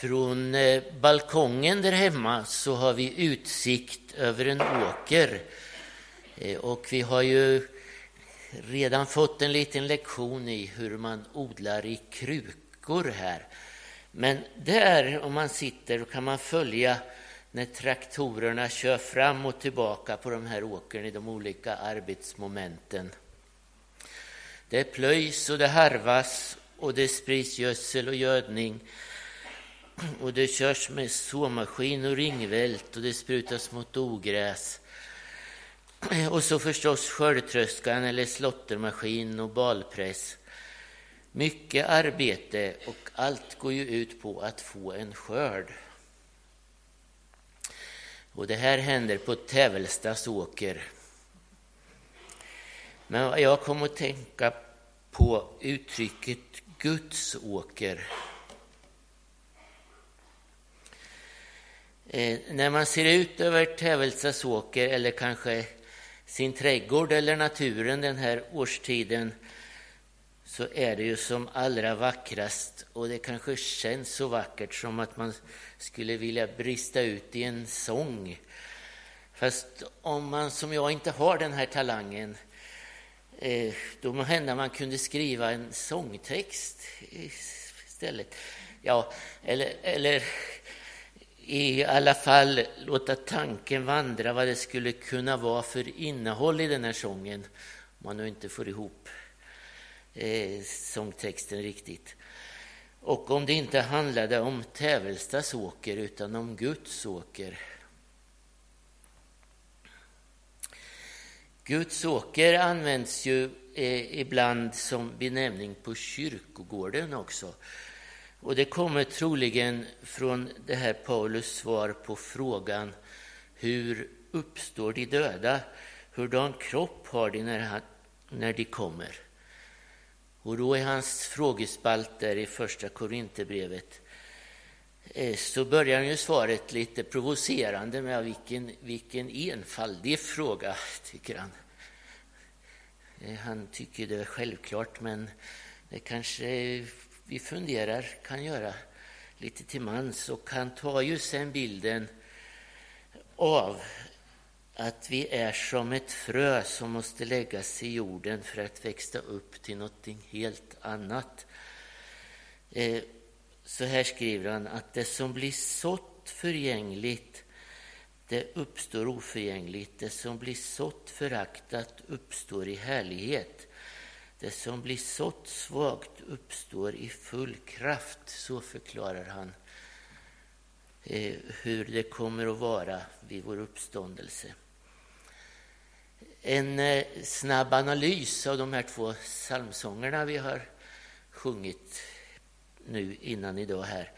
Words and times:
Från 0.00 0.54
eh, 0.54 0.82
balkongen 1.00 1.82
där 1.82 1.92
hemma 1.92 2.44
så 2.44 2.74
har 2.74 2.92
vi 2.92 3.24
utsikt 3.24 4.14
över 4.14 4.46
en 4.46 4.60
åker. 4.60 5.42
Eh, 6.36 6.58
och 6.58 6.86
vi 6.90 7.00
har 7.00 7.22
ju 7.22 7.68
redan 8.50 9.06
fått 9.06 9.42
en 9.42 9.52
liten 9.52 9.86
lektion 9.86 10.48
i 10.48 10.66
hur 10.66 10.96
man 10.96 11.24
odlar 11.32 11.86
i 11.86 12.00
krukor 12.10 13.12
här. 13.16 13.46
Men 14.10 14.38
där, 14.56 15.20
om 15.20 15.32
man 15.32 15.48
sitter, 15.48 16.04
kan 16.04 16.24
man 16.24 16.38
följa 16.38 16.96
när 17.50 17.64
traktorerna 17.64 18.68
kör 18.68 18.98
fram 18.98 19.46
och 19.46 19.60
tillbaka 19.60 20.16
på 20.16 20.30
de 20.30 20.46
här 20.46 20.64
åkern 20.64 21.04
i 21.04 21.10
de 21.10 21.28
olika 21.28 21.76
arbetsmomenten. 21.76 23.10
Det 24.68 24.84
plöjs 24.84 25.50
och 25.50 25.58
det 25.58 25.68
harvas 25.68 26.56
och 26.78 26.94
det 26.94 27.08
sprids 27.08 27.58
gödsel 27.58 28.08
och 28.08 28.14
gödning 28.14 28.80
och 30.20 30.32
det 30.32 30.46
körs 30.46 30.90
med 30.90 31.10
såmaskin 31.10 32.04
och 32.04 32.16
ringvält 32.16 32.96
och 32.96 33.02
det 33.02 33.14
sprutas 33.14 33.72
mot 33.72 33.96
ogräs. 33.96 34.80
Och 36.30 36.44
så 36.44 36.58
förstås 36.58 37.08
skördetröskan 37.08 38.04
eller 38.04 38.26
slottermaskin 38.26 39.40
och 39.40 39.48
balpress. 39.48 40.36
Mycket 41.32 41.88
arbete 41.88 42.74
och 42.86 43.10
allt 43.14 43.58
går 43.58 43.72
ju 43.72 43.88
ut 43.88 44.22
på 44.22 44.40
att 44.40 44.60
få 44.60 44.92
en 44.92 45.14
skörd. 45.14 45.72
Och 48.32 48.46
det 48.46 48.56
här 48.56 48.78
händer 48.78 49.18
på 49.18 49.34
Tävelstas 49.34 50.28
åker. 50.28 50.82
Men 53.06 53.42
jag 53.42 53.60
kom 53.60 53.82
att 53.82 53.96
tänka 53.96 54.52
på 55.10 55.48
uttrycket 55.60 56.38
Guds 56.78 57.36
åker. 57.42 58.06
Eh, 62.12 62.38
när 62.50 62.70
man 62.70 62.86
ser 62.86 63.04
ut 63.04 63.40
över 63.40 63.64
Tävelstads 63.64 64.44
åker 64.44 64.88
eller 64.88 65.10
kanske 65.10 65.64
sin 66.26 66.52
trädgård 66.52 67.12
eller 67.12 67.36
naturen 67.36 68.00
den 68.00 68.16
här 68.16 68.44
årstiden 68.52 69.32
så 70.44 70.66
är 70.74 70.96
det 70.96 71.02
ju 71.02 71.16
som 71.16 71.48
allra 71.52 71.94
vackrast 71.94 72.86
och 72.92 73.08
det 73.08 73.18
kanske 73.18 73.56
känns 73.56 74.14
så 74.14 74.28
vackert 74.28 74.74
som 74.74 75.00
att 75.00 75.16
man 75.16 75.32
skulle 75.78 76.16
vilja 76.16 76.46
brista 76.46 77.00
ut 77.00 77.36
i 77.36 77.42
en 77.42 77.66
sång. 77.66 78.40
Fast 79.34 79.82
om 80.02 80.28
man 80.28 80.50
som 80.50 80.72
jag 80.72 80.92
inte 80.92 81.10
har 81.10 81.38
den 81.38 81.52
här 81.52 81.66
talangen 81.66 82.36
eh, 83.38 83.74
då 84.00 84.12
må 84.12 84.22
hända 84.22 84.54
man 84.54 84.70
kunde 84.70 84.98
skriva 84.98 85.50
en 85.50 85.72
sångtext 85.72 86.82
istället. 87.10 88.34
Ja, 88.82 89.12
eller, 89.44 89.72
eller 89.82 90.22
i 91.52 91.84
alla 91.84 92.14
fall 92.14 92.60
låta 92.86 93.16
tanken 93.16 93.84
vandra 93.84 94.32
vad 94.32 94.46
det 94.46 94.56
skulle 94.56 94.92
kunna 94.92 95.36
vara 95.36 95.62
för 95.62 95.98
innehåll 95.98 96.60
i 96.60 96.66
den 96.66 96.84
här 96.84 96.92
sången 96.92 97.40
om 97.40 98.04
man 98.04 98.16
nu 98.16 98.28
inte 98.28 98.48
får 98.48 98.68
ihop 98.68 99.08
eh, 100.14 100.62
sångtexten 100.64 101.62
riktigt. 101.62 102.16
Och 103.00 103.30
om 103.30 103.46
det 103.46 103.52
inte 103.52 103.80
handlade 103.80 104.40
om 104.40 104.64
Tävelstas 104.72 105.54
åker 105.54 105.96
utan 105.96 106.34
om 106.34 106.56
Guds 106.56 107.06
åker. 107.06 107.58
Guds 111.64 112.04
åker 112.04 112.58
används 112.58 113.26
ju 113.26 113.50
eh, 113.74 114.20
ibland 114.20 114.74
som 114.74 115.12
benämning 115.18 115.74
på 115.82 115.94
kyrkogården 115.94 117.14
också. 117.14 117.54
Och 118.42 118.56
det 118.56 118.64
kommer 118.64 119.04
troligen 119.04 119.86
från 120.02 120.48
det 120.66 120.74
här 120.74 120.92
Paulus 120.92 121.56
svar 121.56 121.92
på 121.92 122.16
frågan 122.16 122.92
hur 123.54 124.08
uppstår 124.30 124.92
de 124.92 125.04
döda? 125.06 125.60
Hurdan 126.12 126.52
kropp 126.52 127.06
har 127.06 127.30
de 127.30 127.42
när, 127.42 127.58
han, 127.58 127.80
när 128.28 128.52
de 128.52 128.64
kommer? 128.64 129.16
Och 130.42 130.56
då 130.56 130.74
är 130.74 130.84
hans 130.84 131.26
frågespalt 131.26 132.20
där 132.20 132.36
i 132.36 132.46
första 132.46 132.88
Korinthierbrevet 132.88 134.00
eh, 135.14 135.36
så 135.36 135.64
börjar 135.64 135.98
han 135.98 136.08
ju 136.08 136.16
svaret 136.16 136.72
lite 136.72 137.02
provocerande 137.04 138.02
med 138.02 138.24
vilken, 138.24 138.70
vilken 138.80 139.30
enfaldig 139.30 140.18
fråga, 140.18 140.74
tycker 141.04 141.38
han. 141.38 141.52
Eh, 143.20 143.34
han 143.34 143.66
tycker 143.72 144.06
det 144.06 144.16
är 144.16 144.24
självklart, 144.24 145.00
men 145.00 145.30
det 145.88 145.98
kanske 145.98 146.84
vi 147.30 147.38
funderar 147.38 148.06
kan 148.22 148.44
göra 148.44 148.74
lite 149.38 149.64
till 149.64 149.80
mans. 149.80 150.28
Och 150.28 150.50
han 150.50 150.74
tar 150.74 151.00
ju 151.00 151.18
den 151.32 151.52
bilden 151.52 152.08
av 153.36 153.80
att 154.74 155.10
vi 155.10 155.28
är 155.28 155.52
som 155.52 155.92
ett 155.92 156.12
frö 156.12 156.62
som 156.62 156.90
måste 156.90 157.24
läggas 157.24 157.82
i 157.82 157.92
jorden 157.92 158.42
för 158.42 158.64
att 158.64 158.84
växa 158.84 159.18
upp 159.18 159.62
till 159.62 159.76
något 159.76 160.08
helt 160.30 160.76
annat. 160.80 161.46
Eh, 162.70 163.02
så 163.64 163.84
här 163.84 164.04
skriver 164.04 164.50
han 164.50 164.66
att 164.66 164.92
det 164.92 165.04
som 165.04 165.32
blir 165.32 165.52
sått 165.52 166.30
förgängligt 166.30 167.44
det 168.28 168.56
uppstår 168.56 169.08
oförgängligt. 169.08 169.98
Det 169.98 170.10
som 170.10 170.38
blir 170.38 170.54
sått 170.54 171.10
föraktat 171.10 172.00
uppstår 172.06 172.68
i 172.68 172.74
härlighet. 172.74 173.69
Det 174.40 174.50
som 174.50 174.82
blir 174.82 174.96
sått 174.96 175.48
svagt 175.48 176.20
uppstår 176.28 176.94
i 176.94 177.08
full 177.08 177.56
kraft. 177.56 178.18
Så 178.24 178.60
förklarar 178.60 179.24
han 179.24 179.52
eh, 181.02 181.34
hur 181.62 181.84
det 181.84 182.02
kommer 182.02 182.46
att 182.46 182.58
vara 182.58 183.00
vid 183.28 183.44
vår 183.44 183.58
uppståndelse. 183.58 184.54
En 186.42 186.78
eh, 186.78 187.04
snabb 187.22 187.72
analys 187.72 188.46
av 188.46 188.58
de 188.58 188.72
här 188.72 188.82
två 188.82 189.12
psalmsångerna 189.12 190.24
vi 190.24 190.36
har 190.36 190.68
sjungit 191.30 192.02
nu 192.86 193.16
innan 193.20 193.58
idag 193.58 193.82
här. 193.82 194.12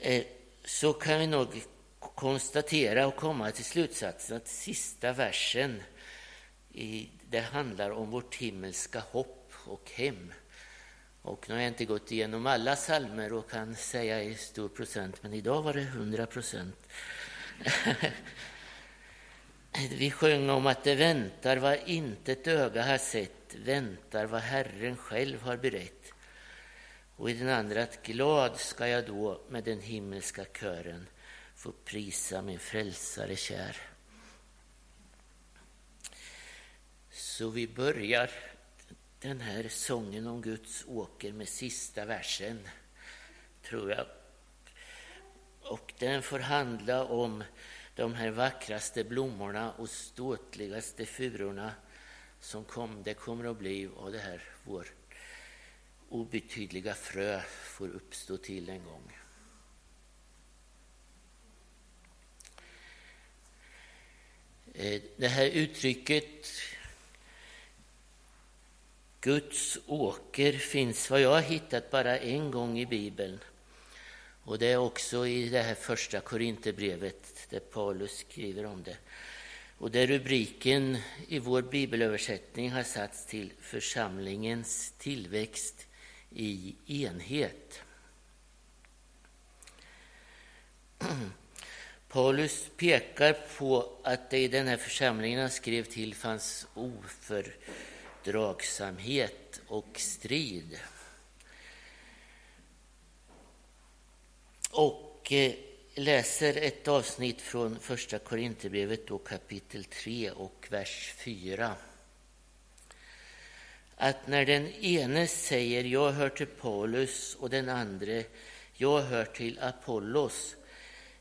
Eh, 0.00 0.24
så 0.64 0.92
kan 0.92 1.18
vi 1.18 1.26
nog 1.26 1.62
konstatera 1.98 3.06
och 3.06 3.16
komma 3.16 3.50
till 3.50 3.64
slutsatsen 3.64 4.36
att 4.36 4.48
sista 4.48 5.12
versen 5.12 5.82
det 7.30 7.40
handlar 7.40 7.90
om 7.90 8.10
vårt 8.10 8.34
himmelska 8.34 9.00
hopp 9.00 9.52
och 9.66 9.90
hem. 9.90 10.32
Och 11.22 11.48
nu 11.48 11.54
har 11.54 11.62
jag 11.62 11.70
inte 11.70 11.84
gått 11.84 12.12
igenom 12.12 12.46
alla 12.46 12.76
salmer 12.76 13.32
och 13.32 13.50
kan 13.50 13.74
säga 13.74 14.22
i 14.22 14.34
stor 14.34 14.68
procent, 14.68 15.22
men 15.22 15.34
idag 15.34 15.62
var 15.62 15.72
det 15.72 15.80
100 15.80 16.26
procent. 16.26 16.88
Vi 19.90 20.10
sjöng 20.10 20.50
om 20.50 20.66
att 20.66 20.84
det 20.84 20.94
väntar 20.94 21.56
vad 21.56 21.78
inte 21.86 22.32
ett 22.32 22.46
öga 22.46 22.82
har 22.82 22.98
sett, 22.98 23.54
väntar 23.54 24.26
vad 24.26 24.40
Herren 24.40 24.96
själv 24.96 25.42
har 25.42 25.56
berett. 25.56 26.12
Och 27.16 27.30
i 27.30 27.34
den 27.34 27.48
andra 27.48 27.82
att 27.82 28.02
glad 28.02 28.56
ska 28.56 28.88
jag 28.88 29.06
då 29.06 29.40
med 29.48 29.64
den 29.64 29.80
himmelska 29.80 30.44
kören 30.44 31.06
få 31.56 31.72
prisa 31.72 32.42
min 32.42 32.58
frälsare 32.58 33.36
kär. 33.36 33.93
Så 37.38 37.48
vi 37.48 37.66
börjar 37.66 38.30
den 39.20 39.40
här 39.40 39.68
sången 39.68 40.26
om 40.26 40.42
Guds 40.42 40.84
åker 40.88 41.32
med 41.32 41.48
sista 41.48 42.04
versen, 42.04 42.68
tror 43.62 43.90
jag. 43.90 44.06
Och 45.60 45.92
den 45.98 46.22
får 46.22 46.38
handla 46.38 47.04
om 47.04 47.44
de 47.94 48.14
här 48.14 48.30
vackraste 48.30 49.04
blommorna 49.04 49.72
och 49.72 49.90
ståtligaste 49.90 51.06
furorna 51.06 51.72
som 52.40 52.64
kom, 52.64 53.02
det 53.02 53.14
kommer 53.14 53.44
att 53.44 53.58
bli 53.58 53.88
av 53.96 54.12
det 54.12 54.18
här 54.18 54.42
vår 54.64 54.86
obetydliga 56.08 56.94
frö 56.94 57.40
får 57.64 57.88
uppstå 57.88 58.36
till 58.36 58.68
en 58.68 58.84
gång. 58.84 59.16
Eh, 64.74 65.02
det 65.16 65.28
här 65.28 65.46
uttrycket 65.46 66.48
Guds 69.24 69.78
åker 69.86 70.52
finns 70.52 71.10
vad 71.10 71.20
jag 71.20 71.30
har 71.30 71.40
hittat 71.40 71.90
bara 71.90 72.18
en 72.18 72.50
gång 72.50 72.78
i 72.78 72.86
Bibeln. 72.86 73.38
Och 74.42 74.58
det 74.58 74.66
är 74.66 74.76
också 74.76 75.26
i 75.26 75.48
det 75.48 75.62
här 75.62 75.74
första 75.74 76.20
Korinthierbrevet 76.20 77.46
där 77.50 77.60
Paulus 77.60 78.18
skriver 78.18 78.66
om 78.66 78.82
det. 78.82 78.96
Och 79.78 79.90
där 79.90 80.06
rubriken 80.06 80.98
i 81.28 81.38
vår 81.38 81.62
bibelöversättning 81.62 82.70
har 82.70 82.82
satts 82.82 83.26
till 83.26 83.52
församlingens 83.60 84.94
tillväxt 84.98 85.86
i 86.30 86.76
enhet. 86.86 87.82
Paulus 92.08 92.70
pekar 92.76 93.36
på 93.58 93.98
att 94.02 94.30
det 94.30 94.38
i 94.38 94.48
den 94.48 94.66
här 94.66 94.76
församlingen 94.76 95.40
han 95.40 95.50
skrev 95.50 95.84
till 95.84 96.14
fanns 96.14 96.66
fördragsamhet 98.24 99.60
och 99.66 100.00
strid. 100.00 100.78
och 104.70 105.32
eh, 105.32 105.52
läser 105.94 106.56
ett 106.56 106.88
avsnitt 106.88 107.40
från 107.40 107.78
Första 107.78 108.18
Korinthierbrevet, 108.18 109.08
kapitel 109.24 109.84
3 109.84 110.30
och 110.30 110.66
vers 110.70 111.14
4. 111.16 111.74
Att 113.96 114.26
när 114.26 114.46
den 114.46 114.66
ene 114.66 115.26
säger 115.26 115.84
jag 115.84 116.12
hör 116.12 116.28
till 116.28 116.46
Paulus 116.46 117.34
och 117.40 117.50
den 117.50 117.68
andra 117.68 118.22
jag 118.72 119.00
hör 119.00 119.24
till 119.24 119.58
Apollos, 119.58 120.56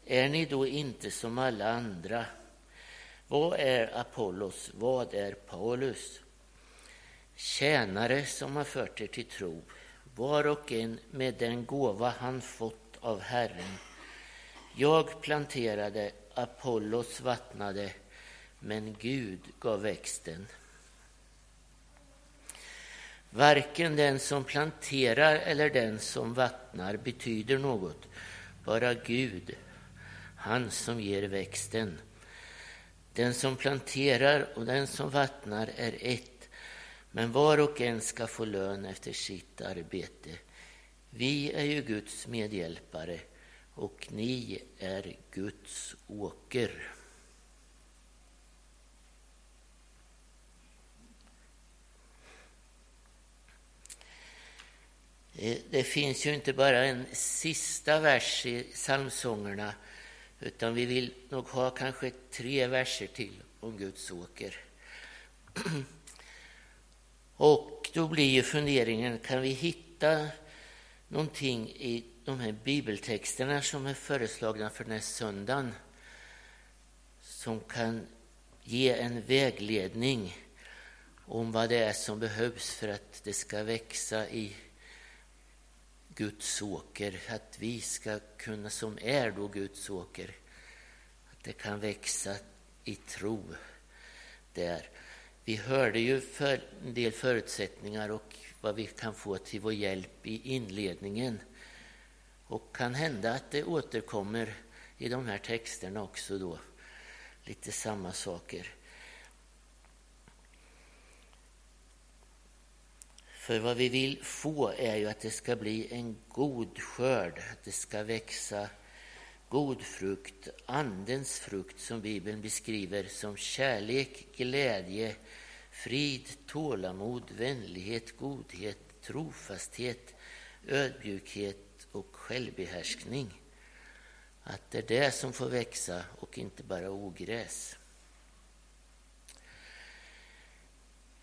är 0.05 0.29
ni 0.29 0.45
då 0.45 0.67
inte 0.67 1.11
som 1.11 1.37
alla 1.37 1.69
andra? 1.69 2.25
Vad 3.27 3.59
är 3.59 3.97
Apollos? 3.97 4.71
Vad 4.73 5.13
är 5.13 5.33
Paulus? 5.33 6.22
Tjänare 7.35 8.25
som 8.25 8.55
har 8.55 8.63
fört 8.63 9.01
er 9.01 9.07
till 9.07 9.25
tro, 9.25 9.61
var 10.15 10.47
och 10.47 10.71
en 10.71 10.99
med 11.11 11.33
den 11.33 11.65
gåva 11.65 12.13
han 12.19 12.41
fått 12.41 12.97
av 12.99 13.19
Herren. 13.19 13.77
Jag 14.75 15.21
planterade, 15.21 16.11
Apollos 16.33 17.21
vattnade, 17.21 17.91
men 18.59 18.95
Gud 18.99 19.39
gav 19.59 19.81
växten. 19.81 20.47
Varken 23.29 23.95
den 23.95 24.19
som 24.19 24.43
planterar 24.43 25.35
eller 25.35 25.69
den 25.69 25.99
som 25.99 26.33
vattnar 26.33 26.97
betyder 26.97 27.57
något, 27.57 28.07
bara 28.65 28.93
Gud, 28.93 29.55
han 30.35 30.71
som 30.71 31.01
ger 31.01 31.23
växten. 31.23 31.99
Den 33.13 33.33
som 33.33 33.55
planterar 33.55 34.47
och 34.55 34.65
den 34.65 34.87
som 34.87 35.09
vattnar 35.09 35.69
är 35.75 35.95
ett, 35.99 36.32
men 37.15 37.31
var 37.31 37.57
och 37.57 37.81
en 37.81 38.01
ska 38.01 38.27
få 38.27 38.45
lön 38.45 38.85
efter 38.85 39.13
sitt 39.13 39.61
arbete. 39.61 40.29
Vi 41.09 41.51
är 41.51 41.63
ju 41.63 41.81
Guds 41.81 42.27
medhjälpare 42.27 43.19
och 43.73 44.07
ni 44.11 44.63
är 44.79 45.15
Guds 45.31 45.95
åker. 46.07 46.93
Eh, 55.35 55.57
det 55.69 55.83
finns 55.83 56.25
ju 56.25 56.33
inte 56.33 56.53
bara 56.53 56.85
en 56.85 57.05
sista 57.11 57.99
vers 57.99 58.45
i 58.45 58.63
psalmsångerna 58.63 59.75
utan 60.39 60.73
vi 60.73 60.85
vill 60.85 61.13
nog 61.29 61.47
ha 61.47 61.69
kanske 61.69 62.11
tre 62.31 62.67
verser 62.67 63.07
till 63.07 63.43
om 63.59 63.77
Guds 63.77 64.11
åker. 64.11 64.59
Och 67.35 67.89
då 67.93 68.07
blir 68.07 68.29
ju 68.29 68.43
funderingen, 68.43 69.19
kan 69.19 69.41
vi 69.41 69.49
hitta 69.49 70.27
någonting 71.07 71.69
i 71.69 72.03
de 72.25 72.39
här 72.39 72.51
bibeltexterna 72.51 73.61
som 73.61 73.85
är 73.85 73.93
föreslagna 73.93 74.69
för 74.69 74.83
den 74.83 74.93
här 74.93 74.99
söndagen 74.99 75.73
som 77.21 77.59
kan 77.59 78.07
ge 78.63 78.93
en 78.93 79.21
vägledning 79.21 80.37
om 81.25 81.51
vad 81.51 81.69
det 81.69 81.77
är 81.77 81.93
som 81.93 82.19
behövs 82.19 82.73
för 82.73 82.87
att 82.87 83.21
det 83.23 83.33
ska 83.33 83.63
växa 83.63 84.29
i 84.29 84.55
Guds 86.15 86.61
åker, 86.61 87.19
att 87.29 87.57
vi 87.59 87.81
ska 87.81 88.19
kunna, 88.37 88.69
som 88.69 88.97
är 89.01 89.31
då 89.31 89.47
Guds 89.47 89.89
åker, 89.89 90.35
att 91.31 91.43
det 91.43 91.53
kan 91.53 91.79
växa 91.79 92.35
i 92.83 92.95
tro 92.95 93.43
där. 94.53 94.89
Vi 95.45 95.55
hörde 95.55 95.99
ju 95.99 96.21
för 96.21 96.61
en 96.85 96.93
del 96.93 97.11
förutsättningar 97.11 98.09
och 98.09 98.35
vad 98.61 98.75
vi 98.75 98.85
kan 98.85 99.15
få 99.15 99.37
till 99.37 99.59
vår 99.61 99.73
hjälp 99.73 100.27
i 100.27 100.53
inledningen. 100.53 101.39
Och 102.47 102.75
kan 102.75 102.93
hända 102.93 103.33
att 103.33 103.51
det 103.51 103.63
återkommer 103.63 104.53
i 104.97 105.09
de 105.09 105.27
här 105.27 105.37
texterna 105.37 106.03
också 106.03 106.37
då, 106.37 106.59
lite 107.43 107.71
samma 107.71 108.13
saker. 108.13 108.73
För 113.25 113.59
vad 113.59 113.77
vi 113.77 113.89
vill 113.89 114.23
få 114.23 114.73
är 114.77 114.95
ju 114.95 115.09
att 115.09 115.19
det 115.19 115.31
ska 115.31 115.55
bli 115.55 115.93
en 115.93 116.17
god 116.27 116.79
skörd, 116.79 117.41
att 117.51 117.63
det 117.63 117.71
ska 117.71 118.03
växa 118.03 118.69
god 119.53 119.81
frukt, 119.81 120.47
Andens 120.65 121.39
frukt 121.39 121.79
som 121.79 122.01
Bibeln 122.01 122.41
beskriver 122.41 123.03
som 123.03 123.37
kärlek, 123.37 124.27
glädje, 124.35 125.15
frid, 125.71 126.29
tålamod, 126.47 127.31
vänlighet, 127.37 128.17
godhet, 128.17 129.01
trofasthet, 129.01 130.15
ödmjukhet 130.67 131.87
och 131.91 132.07
självbehärskning. 132.11 133.41
Att 134.43 134.71
det 134.71 134.77
är 134.77 134.87
det 134.87 135.11
som 135.11 135.33
får 135.33 135.49
växa 135.49 136.03
och 136.19 136.37
inte 136.37 136.63
bara 136.63 136.91
ogräs. 136.91 137.77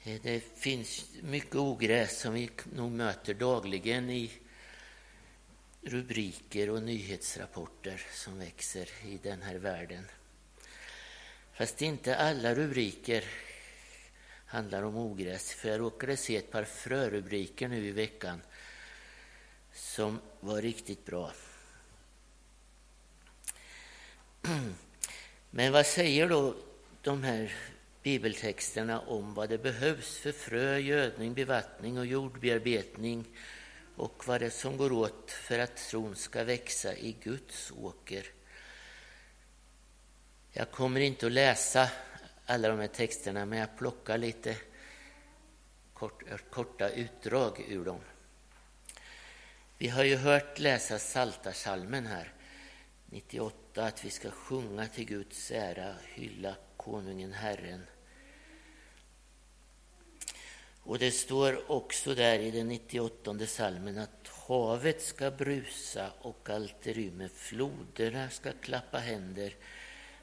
Eh, 0.02 0.20
det 0.22 0.40
finns 0.56 1.10
mycket 1.22 1.56
ogräs 1.56 2.20
som 2.20 2.34
vi 2.34 2.50
nog 2.76 2.92
möter 2.92 3.34
dagligen 3.34 4.10
i 4.10 4.30
rubriker 5.82 6.70
och 6.70 6.82
nyhetsrapporter 6.82 8.02
som 8.12 8.38
växer 8.38 8.88
i 9.04 9.18
den 9.22 9.42
här 9.42 9.54
världen. 9.54 10.04
Fast 11.52 11.82
inte 11.82 12.16
alla 12.16 12.54
rubriker 12.54 13.24
handlar 14.46 14.82
om 14.82 14.96
ogräs. 14.96 15.52
För 15.52 15.68
jag 15.68 15.80
råkade 15.80 16.16
se 16.16 16.36
ett 16.36 16.50
par 16.50 16.64
frörubriker 16.64 17.68
nu 17.68 17.86
i 17.86 17.90
veckan 17.90 18.42
som 19.72 20.20
var 20.40 20.62
riktigt 20.62 21.06
bra. 21.06 21.32
Men 25.50 25.72
vad 25.72 25.86
säger 25.86 26.28
då 26.28 26.56
de 27.02 27.22
här 27.22 27.52
bibeltexterna 28.02 29.00
om 29.00 29.34
vad 29.34 29.48
det 29.48 29.58
behövs 29.58 30.18
för 30.18 30.32
frö, 30.32 30.78
gödning, 30.78 31.34
bevattning 31.34 31.98
och 31.98 32.06
jordbearbetning 32.06 33.24
och 34.00 34.26
vad 34.26 34.40
det 34.40 34.46
är 34.46 34.50
som 34.50 34.76
går 34.76 34.92
åt 34.92 35.30
för 35.30 35.58
att 35.58 35.76
tron 35.76 36.16
ska 36.16 36.44
växa 36.44 36.96
i 36.96 37.16
Guds 37.22 37.72
åker. 37.76 38.26
Jag 40.52 40.70
kommer 40.70 41.00
inte 41.00 41.26
att 41.26 41.32
läsa 41.32 41.90
alla 42.46 42.68
de 42.68 42.78
här 42.78 42.86
texterna, 42.86 43.46
men 43.46 43.58
jag 43.58 43.78
plockar 43.78 44.18
lite 44.18 44.56
kort, 45.94 46.22
korta 46.50 46.88
utdrag 46.88 47.64
ur 47.68 47.84
dem. 47.84 48.00
Vi 49.78 49.88
har 49.88 50.04
ju 50.04 50.16
hört 50.16 50.58
läsa 50.58 50.98
Saltarsalmen 50.98 52.06
här, 52.06 52.32
98, 53.06 53.84
att 53.84 54.04
vi 54.04 54.10
ska 54.10 54.30
sjunga 54.30 54.86
till 54.86 55.04
Guds 55.04 55.50
ära, 55.50 55.94
hylla 56.04 56.54
konungen 56.76 57.32
Herren. 57.32 57.86
Och 60.82 60.98
det 60.98 61.10
står 61.10 61.70
också 61.70 62.14
där 62.14 62.38
i 62.38 62.50
den 62.50 62.68
98 62.68 63.46
salmen 63.46 63.98
att 63.98 64.28
havet 64.28 65.02
ska 65.02 65.30
brusa 65.30 66.10
och 66.20 66.50
allt 66.50 66.86
rymmer, 66.86 67.28
floderna 67.28 68.30
ska 68.30 68.52
klappa 68.52 68.98
händer, 68.98 69.54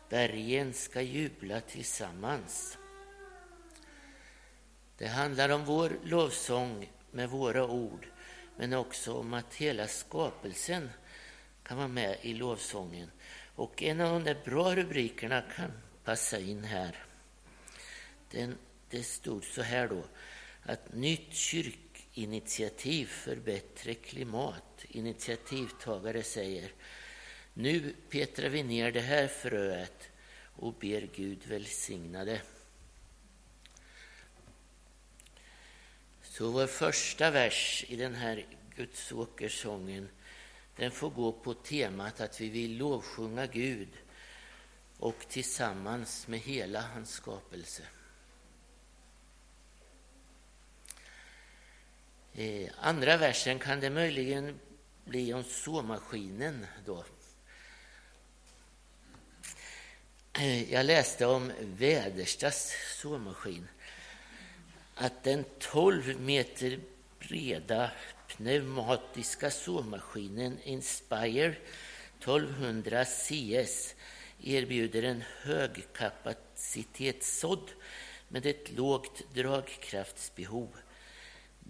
bergen 0.10 0.74
ska 0.74 1.02
jubla 1.02 1.62
tillsammans. 1.62 2.78
Det 4.98 5.08
handlar 5.08 5.50
om 5.50 5.66
vår 5.66 6.00
lovsång 6.04 6.92
med 7.12 7.30
våra 7.30 7.68
ord, 7.68 8.08
men 8.58 8.74
också 8.74 9.14
om 9.14 9.34
att 9.34 9.54
hela 9.54 9.88
skapelsen 9.88 10.90
kan 11.64 11.78
vara 11.78 11.88
med 11.88 12.18
i 12.22 12.34
lovsången. 12.34 13.12
Och 13.56 13.84
en 13.84 14.02
av 14.02 14.14
de 14.14 14.24
där 14.24 14.42
bra 14.46 14.76
rubrikerna 14.76 15.42
kan 15.56 15.72
passa 16.04 16.40
in 16.40 16.64
här. 16.64 17.06
Den, 18.32 18.58
det 18.90 19.04
stod 19.04 19.44
så 19.44 19.62
här 19.62 19.88
då, 19.88 20.04
att 20.68 20.94
nytt 20.94 21.34
kyrkinitiativ 21.34 23.06
för 23.06 23.36
bättre 23.36 23.94
klimat. 23.94 24.86
Initiativtagare 24.90 26.24
säger, 26.24 26.72
nu 27.54 27.96
petrar 28.10 28.50
vi 28.50 28.64
ner 28.64 28.92
det 28.92 29.02
här 29.02 29.28
fröet 29.28 30.10
och 30.56 30.74
ber 30.74 31.10
Gud 31.16 31.46
välsigna 31.46 32.26
det. 32.26 32.42
Så 36.22 36.52
vår 36.52 36.68
första 36.68 37.32
vers 37.32 37.86
i 37.88 37.96
den 37.96 38.16
här 38.16 38.46
Gudsåkersången 38.76 40.10
den 40.76 40.92
får 40.92 41.10
gå 41.10 41.32
på 41.32 41.54
temat 41.54 42.22
att 42.22 42.42
vi 42.42 42.50
vill 42.50 42.78
lovsjunga 42.78 43.46
Gud 43.46 43.90
och 44.98 45.28
tillsammans 45.28 46.28
med 46.28 46.40
hela 46.40 46.82
hans 46.82 47.12
skapelse. 47.12 47.84
Eh, 52.40 52.70
andra 52.80 53.18
versen 53.18 53.60
kan 53.60 53.80
det 53.80 53.90
möjligen 53.90 54.60
bli 55.06 55.34
om 55.34 55.44
såmaskinen 55.44 56.66
då. 56.86 57.04
Eh, 60.34 60.74
jag 60.74 60.86
läste 60.86 61.26
om 61.26 61.52
Väderstas 61.60 62.74
såmaskin. 63.02 63.68
Att 64.96 65.24
den 65.24 65.46
12 65.60 66.20
meter 66.20 66.80
breda 67.20 67.92
pneumatiska 68.28 69.52
såmaskinen 69.52 70.60
Inspire 70.64 71.56
1200 72.20 73.06
CS 73.06 73.96
erbjuder 74.44 75.04
en 75.04 75.24
högkapacitetssådd 75.42 77.72
med 78.28 78.46
ett 78.46 78.72
lågt 78.72 79.34
dragkraftsbehov. 79.34 80.70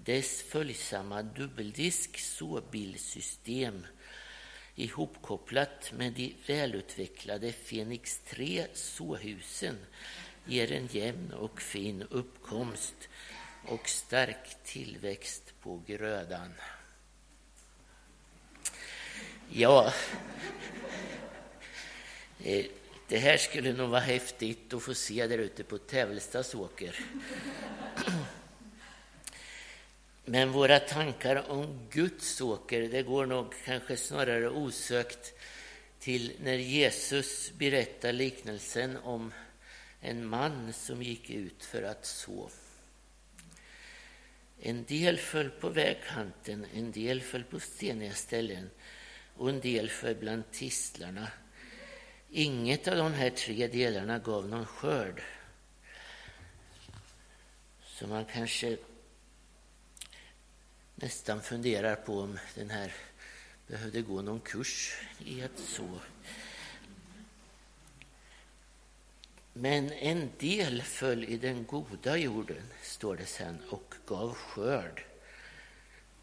Dess 0.04 0.42
följsamma 0.42 1.22
dubbeldisk 1.22 2.20
såbilsystem 2.20 3.86
ihopkopplat 4.75 5.92
med 5.98 6.13
de 6.13 6.36
välutvecklade 6.48 7.51
Fenix 7.51 8.20
3 8.20 8.68
såhusen 8.74 9.77
ger 10.46 10.72
en 10.72 10.88
jämn 10.92 11.32
och 11.32 11.62
fin 11.62 12.04
uppkomst 12.10 13.10
och 13.68 13.89
stark 13.89 14.63
tillväxt 14.63 15.54
på 15.62 15.82
grödan. 15.88 16.54
Ja, 19.50 19.94
eh, 22.44 22.66
det 23.08 23.18
här 23.18 23.38
skulle 23.38 23.74
nog 23.74 23.89
vara 23.89 24.01
häftigt 24.01 24.74
att 24.74 24.84
få 24.84 24.94
se 24.94 25.27
där 25.27 25.38
ute 25.38 25.63
på 25.63 25.77
Tävelstas 25.77 26.56
åker. 26.56 27.00
Men 30.29 30.51
våra 30.51 30.79
tankar 30.79 31.51
om 31.51 31.88
Guds 31.89 32.41
åker, 32.41 32.81
det 32.81 33.03
går 33.03 33.25
nog 33.25 33.53
kanske 33.65 33.98
snarare 33.98 34.50
osökt 34.50 35.34
till 36.00 36.31
när 36.43 36.53
Jesus 36.53 37.51
berättar 37.57 38.13
liknelsen 38.13 38.98
om 38.98 39.34
en 40.01 40.27
man 40.27 40.74
som 40.74 41.03
gick 41.03 41.29
ut 41.29 41.65
för 41.65 41.84
att 41.84 42.05
så. 42.05 42.50
En 44.62 44.84
del 44.84 45.17
föll 45.17 45.50
på 45.50 45.69
vägkanten, 45.69 46.65
en 46.74 46.91
del 46.91 47.22
föll 47.22 47.43
på 47.43 47.60
steniga 47.60 48.13
ställen 48.13 48.69
och 49.38 49.50
en 49.50 49.60
del 49.60 49.89
föll 49.89 50.15
bland 50.15 50.51
tistlarna. 50.51 51.27
Inget 52.31 52.88
av 52.88 52.98
de 52.98 53.13
här 53.13 53.29
tre 53.29 53.67
delarna 53.67 54.19
gav 54.19 54.48
någon 54.48 54.65
skörd. 54.65 55.22
Så 57.86 58.07
man 58.07 58.25
kanske 58.25 58.77
nästan 61.00 61.42
funderar 61.42 61.96
på 61.96 62.20
om 62.20 62.39
den 62.56 62.70
här 62.70 62.94
behövde 63.68 64.01
gå 64.01 64.22
någon 64.22 64.39
kurs 64.39 65.01
i 65.20 65.42
att 65.42 65.60
så. 65.60 66.00
Men 69.54 69.92
en 69.92 70.30
del 70.39 70.82
föll 70.82 71.24
i 71.24 71.38
den 71.38 71.66
goda 71.66 72.18
jorden, 72.18 72.63
står 72.82 73.16
det 73.16 73.25
sen, 73.25 73.58
och 73.70 73.94
gav 74.06 74.34
skörd. 74.34 75.04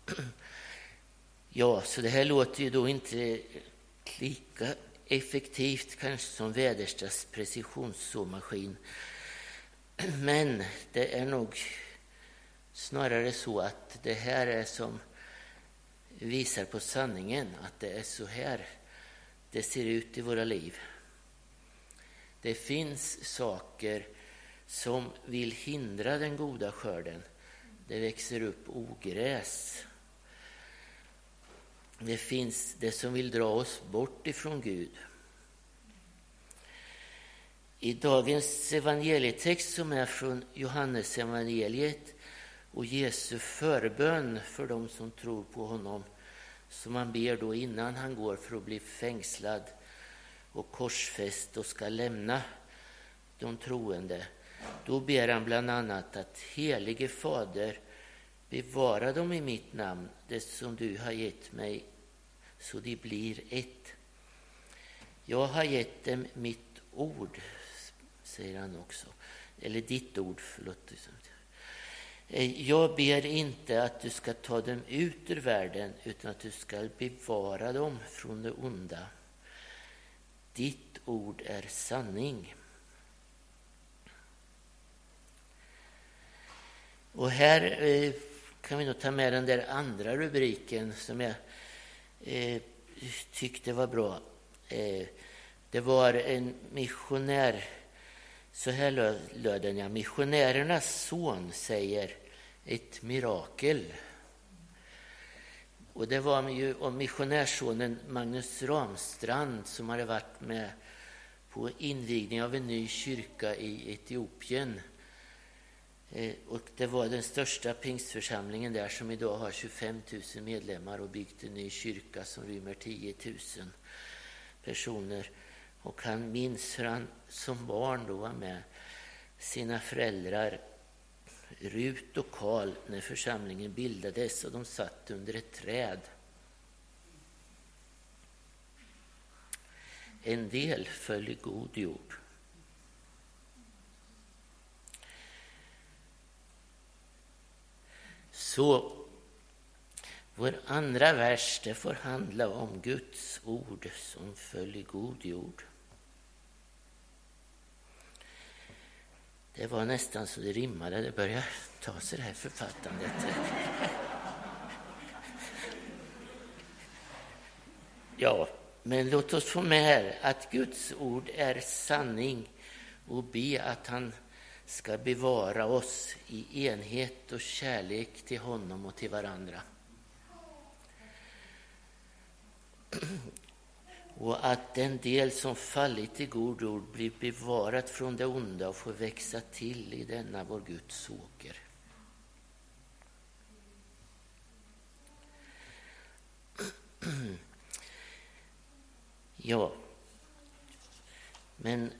Ja, 1.57 1.83
så 1.83 2.01
det 2.01 2.09
här 2.09 2.25
låter 2.25 2.63
ju 2.63 2.71
då 2.71 2.89
inte 2.89 3.41
lika 4.19 4.75
effektivt 5.07 5.97
kanske 5.97 6.27
som 6.27 6.53
Väderstads 6.53 7.25
precisionssåmaskin. 7.25 8.77
Men 10.19 10.65
det 10.93 11.19
är 11.19 11.27
nog 11.27 11.59
snarare 12.75 13.33
så 13.33 13.61
att 13.61 14.03
det 14.03 14.15
här 14.15 14.47
är 14.47 14.65
som 14.65 15.01
visar 16.09 16.65
på 16.65 16.81
sanningen, 16.81 17.49
att 17.63 17.81
det 17.81 17.91
är 17.91 18.03
så 18.03 18.27
här 18.27 18.67
det 19.51 19.63
ser 19.63 19.85
ut 19.85 20.19
i 20.19 20.21
våra 20.21 20.45
liv. 20.45 20.79
Det 22.43 22.55
finns 22.55 23.25
saker 23.25 24.09
som 24.67 25.11
vill 25.25 25.53
hindra 25.53 26.19
den 26.19 26.37
goda 26.37 26.73
skörden. 26.73 27.23
Det 27.89 28.01
växer 28.01 28.41
upp 28.41 28.65
ogräs. 28.69 29.85
Det 31.99 32.17
finns 32.17 32.75
det 32.79 32.93
som 32.93 33.13
vill 33.13 33.31
dra 33.31 33.47
oss 33.47 33.83
bort 33.91 34.27
ifrån 34.27 34.61
Gud. 34.61 34.93
I 37.81 37.93
dagens 37.93 38.73
evangelietext 38.73 39.75
som 39.75 39.93
är 39.93 40.07
från 40.07 40.45
Johannes 40.55 41.19
evangeliet 41.19 42.15
och 42.75 42.87
Jesu 42.87 43.39
förbön 43.39 44.41
för 44.45 44.67
dem 44.67 44.89
som 44.89 45.11
tror 45.11 45.45
på 45.45 45.67
honom 45.67 46.05
som 46.69 46.95
han 46.95 47.13
ber 47.13 47.37
då 47.37 47.55
innan 47.55 47.95
han 47.95 48.15
går 48.15 48.37
för 48.37 48.57
att 48.57 48.65
bli 48.65 48.81
fängslad 48.81 49.63
och 50.53 50.71
korsfäst 50.71 51.57
och 51.57 51.67
ska 51.67 51.89
lämna 51.89 52.43
de 53.39 53.57
troende. 53.57 54.27
Då 54.85 55.01
ber 55.01 55.29
han 55.29 55.45
bland 55.45 55.71
annat 55.71 56.17
att 56.17 56.39
helige 56.39 57.09
Fader 57.09 57.79
bevara 58.51 59.13
dem 59.13 59.33
i 59.33 59.41
mitt 59.41 59.73
namn, 59.73 60.09
det 60.29 60.41
som 60.41 60.77
du 60.77 60.99
har 60.99 61.13
gett 61.13 61.53
mig, 61.53 61.85
så 62.61 62.81
de 62.81 62.97
blir 62.97 63.41
ett. 63.51 63.93
Jag 65.25 65.47
har 65.47 65.65
gett 65.65 66.05
dem 66.05 66.27
mitt 66.35 66.81
ord, 66.93 67.41
säger 68.23 68.61
han 68.61 68.77
också. 68.77 69.07
Eller 69.61 69.81
ditt 69.81 70.19
ord, 70.19 70.41
förlåt. 70.41 70.93
Eh, 72.37 72.69
jag 72.69 72.97
ber 72.97 73.27
inte 73.27 73.83
att 73.83 74.01
du 74.01 74.11
ska 74.11 74.33
ta 74.33 74.61
dem 74.61 74.83
ut 74.89 75.31
ur 75.31 75.41
världen, 75.41 75.93
utan 76.05 76.31
att 76.31 76.39
du 76.39 76.51
ska 76.51 76.89
bevara 76.99 77.73
dem 77.73 77.99
från 78.11 78.43
det 78.43 78.51
onda. 78.51 79.07
Ditt 80.55 80.99
ord 81.05 81.43
är 81.47 81.63
sanning. 81.69 82.55
Och 87.13 87.31
här 87.31 87.83
eh, 87.83 88.13
kan 88.61 88.79
vi 88.79 88.85
nog 88.85 88.99
ta 88.99 89.11
med 89.11 89.33
den 89.33 89.47
där 89.47 89.67
andra 89.69 90.17
rubriken 90.17 90.93
som 90.93 91.21
jag 91.21 91.35
eh, 92.25 92.63
tyckte 93.33 93.73
var 93.73 93.87
bra. 93.87 94.21
Eh, 94.69 95.07
det 95.71 95.81
var 95.81 96.15
en 96.15 96.55
missionär, 96.73 97.65
så 98.53 98.71
här 98.71 98.91
löd 99.35 99.63
den, 99.63 99.77
ja. 99.77 99.89
Missionärernas 99.89 101.07
son 101.07 101.53
säger 101.53 102.24
ett 102.65 103.03
mirakel. 103.03 103.93
Och 105.93 106.09
det 106.09 106.21
var 106.21 106.49
ju 106.49 106.75
om 106.75 106.97
missionärssonen 106.97 107.99
Magnus 108.09 108.63
Ramstrand 108.63 109.67
som 109.67 109.89
hade 109.89 110.05
varit 110.05 110.41
med 110.41 110.71
på 111.51 111.71
invigning 111.79 112.43
av 112.43 112.55
en 112.55 112.67
ny 112.67 112.89
kyrka 112.89 113.57
i 113.57 113.93
Etiopien. 113.93 114.81
Eh, 116.11 116.35
och 116.49 116.61
det 116.77 116.87
var 116.87 117.09
den 117.09 117.23
största 117.23 117.75
pingstförsamlingen 117.75 118.73
där 118.73 118.89
som 118.89 119.11
idag 119.11 119.39
har 119.39 119.51
25 119.51 120.03
000 120.35 120.45
medlemmar 120.45 121.01
och 121.01 121.09
byggt 121.09 121.45
en 121.45 121.55
ny 121.55 121.71
kyrka 121.71 122.25
som 122.25 122.45
rymmer 122.45 122.75
10 122.75 123.15
000 123.25 123.37
personer. 124.65 125.31
Och 125.83 126.03
han 126.03 126.33
minns 126.33 126.79
hur 126.79 126.85
han 126.85 127.09
som 127.29 127.67
barn 127.67 128.05
då 128.07 128.15
var 128.15 128.33
med 128.33 128.63
sina 129.39 129.81
föräldrar 129.81 130.61
Rut 131.61 132.17
och 132.17 132.31
Karl 132.31 132.73
när 132.87 133.01
församlingen 133.01 133.73
bildades 133.73 134.45
och 134.45 134.53
de 134.53 134.65
satt 134.65 135.11
under 135.11 135.35
ett 135.35 135.53
träd. 135.53 136.01
En 140.23 140.49
del 140.49 140.87
föll 140.87 141.29
i 141.29 141.35
god 141.35 141.79
jord. 141.79 142.15
Så 148.31 148.93
vår 150.35 150.61
andra 150.67 151.13
vers 151.13 151.61
det 151.65 151.75
får 151.75 151.95
handla 151.95 152.49
om 152.49 152.81
Guds 152.81 153.41
ord 153.45 153.91
som 153.95 154.35
föll 154.37 154.77
i 154.77 154.83
god 154.83 155.25
jord. 155.25 155.65
Det 159.57 159.67
var 159.67 159.85
nästan 159.85 160.27
så 160.27 160.41
det 160.41 160.53
rimmade. 160.53 161.03
Det 161.03 161.17
börjar 161.17 161.45
ta 161.81 162.01
sig 162.01 162.19
det 162.19 162.25
här 162.25 162.33
författandet. 162.33 163.13
Ja, 168.17 168.49
men 168.83 169.11
låt 169.11 169.33
oss 169.33 169.45
få 169.45 169.63
med 169.63 169.83
här 169.83 170.19
att 170.23 170.51
Guds 170.51 170.93
ord 170.99 171.31
är 171.35 171.61
sanning 171.61 172.51
och 173.09 173.25
be 173.25 173.63
att 173.63 173.87
han 173.87 174.13
ska 174.67 174.99
bevara 174.99 175.67
oss 175.67 176.15
i 176.27 176.67
enhet 176.67 177.33
och 177.33 177.41
kärlek 177.41 178.23
till 178.25 178.39
honom 178.39 178.87
och 178.87 178.97
till 178.97 179.11
varandra 179.11 179.61
och 184.19 184.47
att 184.47 184.75
den 184.75 184.99
del 184.99 185.31
som 185.31 185.57
fallit 185.57 186.21
i 186.21 186.27
god 186.27 186.63
jord 186.63 186.83
blir 186.93 187.13
bevarat 187.21 187.91
från 187.91 188.17
det 188.17 188.27
onda 188.27 188.69
och 188.69 188.77
får 188.77 188.93
växa 188.93 189.41
till 189.41 189.95
i 189.95 190.05
denna 190.05 190.45
vår 190.45 190.61
Guds 190.67 191.11
åker. 191.11 191.57
Ja, 199.37 199.73
men 201.57 201.91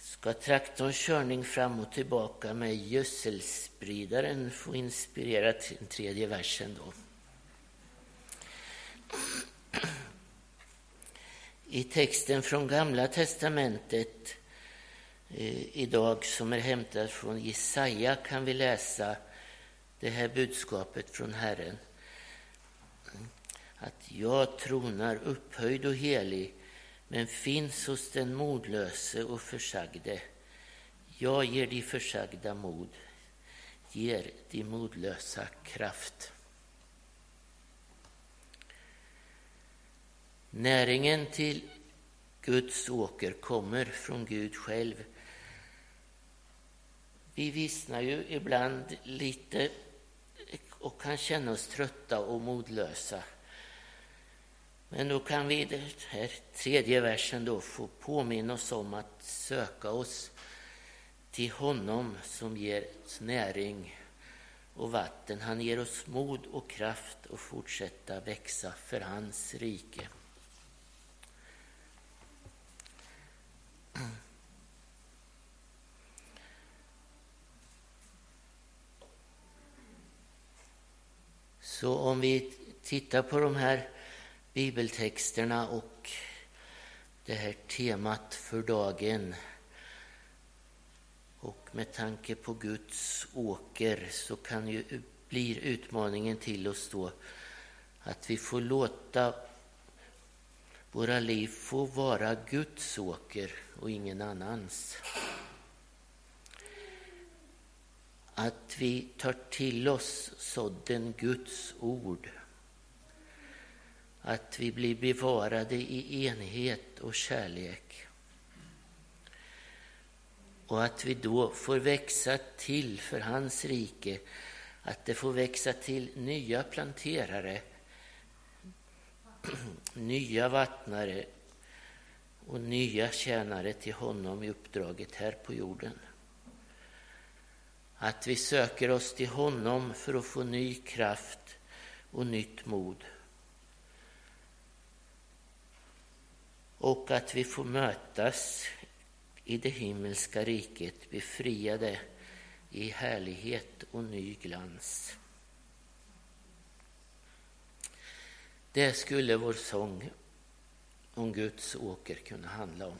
ska 0.00 0.32
traktorns 0.32 0.96
körning 0.96 1.44
fram 1.44 1.80
och 1.80 1.92
tillbaka 1.92 2.54
med 2.54 2.76
gödselspridaren 2.76 4.50
få 4.50 4.74
inspirera 4.74 5.52
till 5.52 5.76
den 5.76 5.86
tredje 5.86 6.26
versen 6.26 6.76
då? 6.78 6.92
I 11.72 11.84
texten 11.84 12.42
från 12.42 12.68
Gamla 12.68 13.06
testamentet 13.06 14.34
eh, 15.28 15.76
idag 15.76 16.24
som 16.24 16.52
är 16.52 16.58
hämtad 16.58 17.10
från 17.10 17.40
Jesaja 17.40 18.16
kan 18.16 18.44
vi 18.44 18.54
läsa 18.54 19.16
det 20.00 20.10
här 20.10 20.28
budskapet 20.28 21.10
från 21.10 21.34
Herren. 21.34 21.78
Att 23.76 24.12
jag 24.12 24.58
tronar 24.58 25.16
upphöjd 25.16 25.84
och 25.84 25.94
helig 25.94 26.54
men 27.08 27.26
finns 27.26 27.86
hos 27.86 28.10
den 28.10 28.34
modlöse 28.34 29.24
och 29.24 29.40
försagde. 29.40 30.22
Jag 31.18 31.44
ger 31.44 31.66
de 31.66 31.82
försagda 31.82 32.54
mod, 32.54 32.88
ger 33.92 34.30
de 34.50 34.64
modlösa 34.64 35.46
kraft. 35.64 36.32
Näringen 40.50 41.26
till 41.26 41.62
Guds 42.42 42.88
åker 42.88 43.32
kommer 43.32 43.84
från 43.84 44.24
Gud 44.24 44.56
själv. 44.56 45.04
Vi 47.34 47.50
vissnar 47.50 48.00
ju 48.00 48.24
ibland 48.28 48.84
lite 49.02 49.70
och 50.70 51.00
kan 51.00 51.16
känna 51.16 51.52
oss 51.52 51.66
trötta 51.66 52.18
och 52.18 52.40
modlösa. 52.40 53.22
Men 54.88 55.08
då 55.08 55.20
kan 55.20 55.48
vi 55.48 55.60
i 55.60 55.64
den 55.64 55.80
här 56.08 56.30
tredje 56.54 57.00
versen 57.00 57.44
då 57.44 57.60
få 57.60 57.86
påminna 57.86 58.54
oss 58.54 58.72
om 58.72 58.94
att 58.94 59.22
söka 59.22 59.90
oss 59.90 60.30
till 61.30 61.50
honom 61.50 62.16
som 62.22 62.56
ger 62.56 62.84
oss 63.04 63.20
näring 63.20 64.00
och 64.74 64.92
vatten. 64.92 65.40
Han 65.40 65.60
ger 65.60 65.80
oss 65.80 66.06
mod 66.06 66.46
och 66.46 66.70
kraft 66.70 67.18
att 67.32 67.40
fortsätta 67.40 68.20
växa 68.20 68.72
för 68.72 69.00
hans 69.00 69.54
rike. 69.54 70.08
Så 81.80 81.94
om 81.94 82.20
vi 82.20 82.52
tittar 82.82 83.22
på 83.22 83.38
de 83.38 83.56
här 83.56 83.88
bibeltexterna 84.52 85.68
och 85.68 86.10
det 87.24 87.34
här 87.34 87.56
temat 87.66 88.34
för 88.34 88.62
dagen 88.62 89.34
och 91.38 91.68
med 91.72 91.92
tanke 91.92 92.34
på 92.34 92.54
Guds 92.54 93.26
åker 93.34 94.08
så 94.10 94.36
kan 94.36 94.68
ju 94.68 95.02
blir 95.28 95.58
utmaningen 95.58 96.36
till 96.36 96.68
oss 96.68 96.88
då 96.92 97.12
att 98.00 98.30
vi 98.30 98.36
får 98.36 98.60
låta 98.60 99.34
våra 100.92 101.20
liv 101.20 101.48
få 101.48 101.84
vara 101.84 102.34
Guds 102.34 102.98
åker 102.98 103.52
och 103.80 103.90
ingen 103.90 104.22
annans. 104.22 104.96
Att 108.40 108.76
vi 108.78 109.08
tar 109.16 109.36
till 109.50 109.88
oss 109.88 110.32
sådden 110.36 111.14
Guds 111.18 111.74
ord. 111.80 112.30
Att 114.20 114.60
vi 114.60 114.72
blir 114.72 114.94
bevarade 114.94 115.74
i 115.74 116.26
enhet 116.26 117.00
och 117.00 117.14
kärlek. 117.14 118.06
Och 120.66 120.84
att 120.84 121.04
vi 121.04 121.14
då 121.14 121.50
får 121.50 121.76
växa 121.76 122.38
till 122.56 123.00
för 123.00 123.20
hans 123.20 123.64
rike. 123.64 124.20
Att 124.82 125.04
det 125.04 125.14
får 125.14 125.32
växa 125.32 125.72
till 125.72 126.10
nya 126.16 126.62
planterare 126.62 127.60
nya 129.94 130.48
vattnare 130.48 131.24
och 132.46 132.60
nya 132.60 133.10
tjänare 133.10 133.72
till 133.72 133.94
honom 133.94 134.42
i 134.42 134.50
uppdraget 134.50 135.14
här 135.14 135.32
på 135.32 135.54
jorden. 135.54 135.92
Att 138.02 138.26
vi 138.26 138.36
söker 138.36 138.90
oss 138.90 139.14
till 139.14 139.28
honom 139.28 139.94
för 139.94 140.14
att 140.14 140.24
få 140.24 140.42
ny 140.42 140.74
kraft 140.74 141.56
och 142.10 142.26
nytt 142.26 142.66
mod. 142.66 143.04
Och 146.78 147.10
att 147.10 147.34
vi 147.34 147.44
får 147.44 147.64
mötas 147.64 148.66
i 149.44 149.56
det 149.56 149.68
himmelska 149.68 150.44
riket 150.44 151.10
befriade 151.10 152.00
i 152.70 152.90
härlighet 152.90 153.84
och 153.90 154.04
ny 154.04 154.34
glans. 154.34 155.16
Det 158.72 158.92
skulle 158.92 159.36
vår 159.36 159.52
sång 159.52 160.10
om 161.14 161.32
Guds 161.32 161.76
åker 161.76 162.14
kunna 162.14 162.48
handla 162.48 162.86
om. 162.86 162.98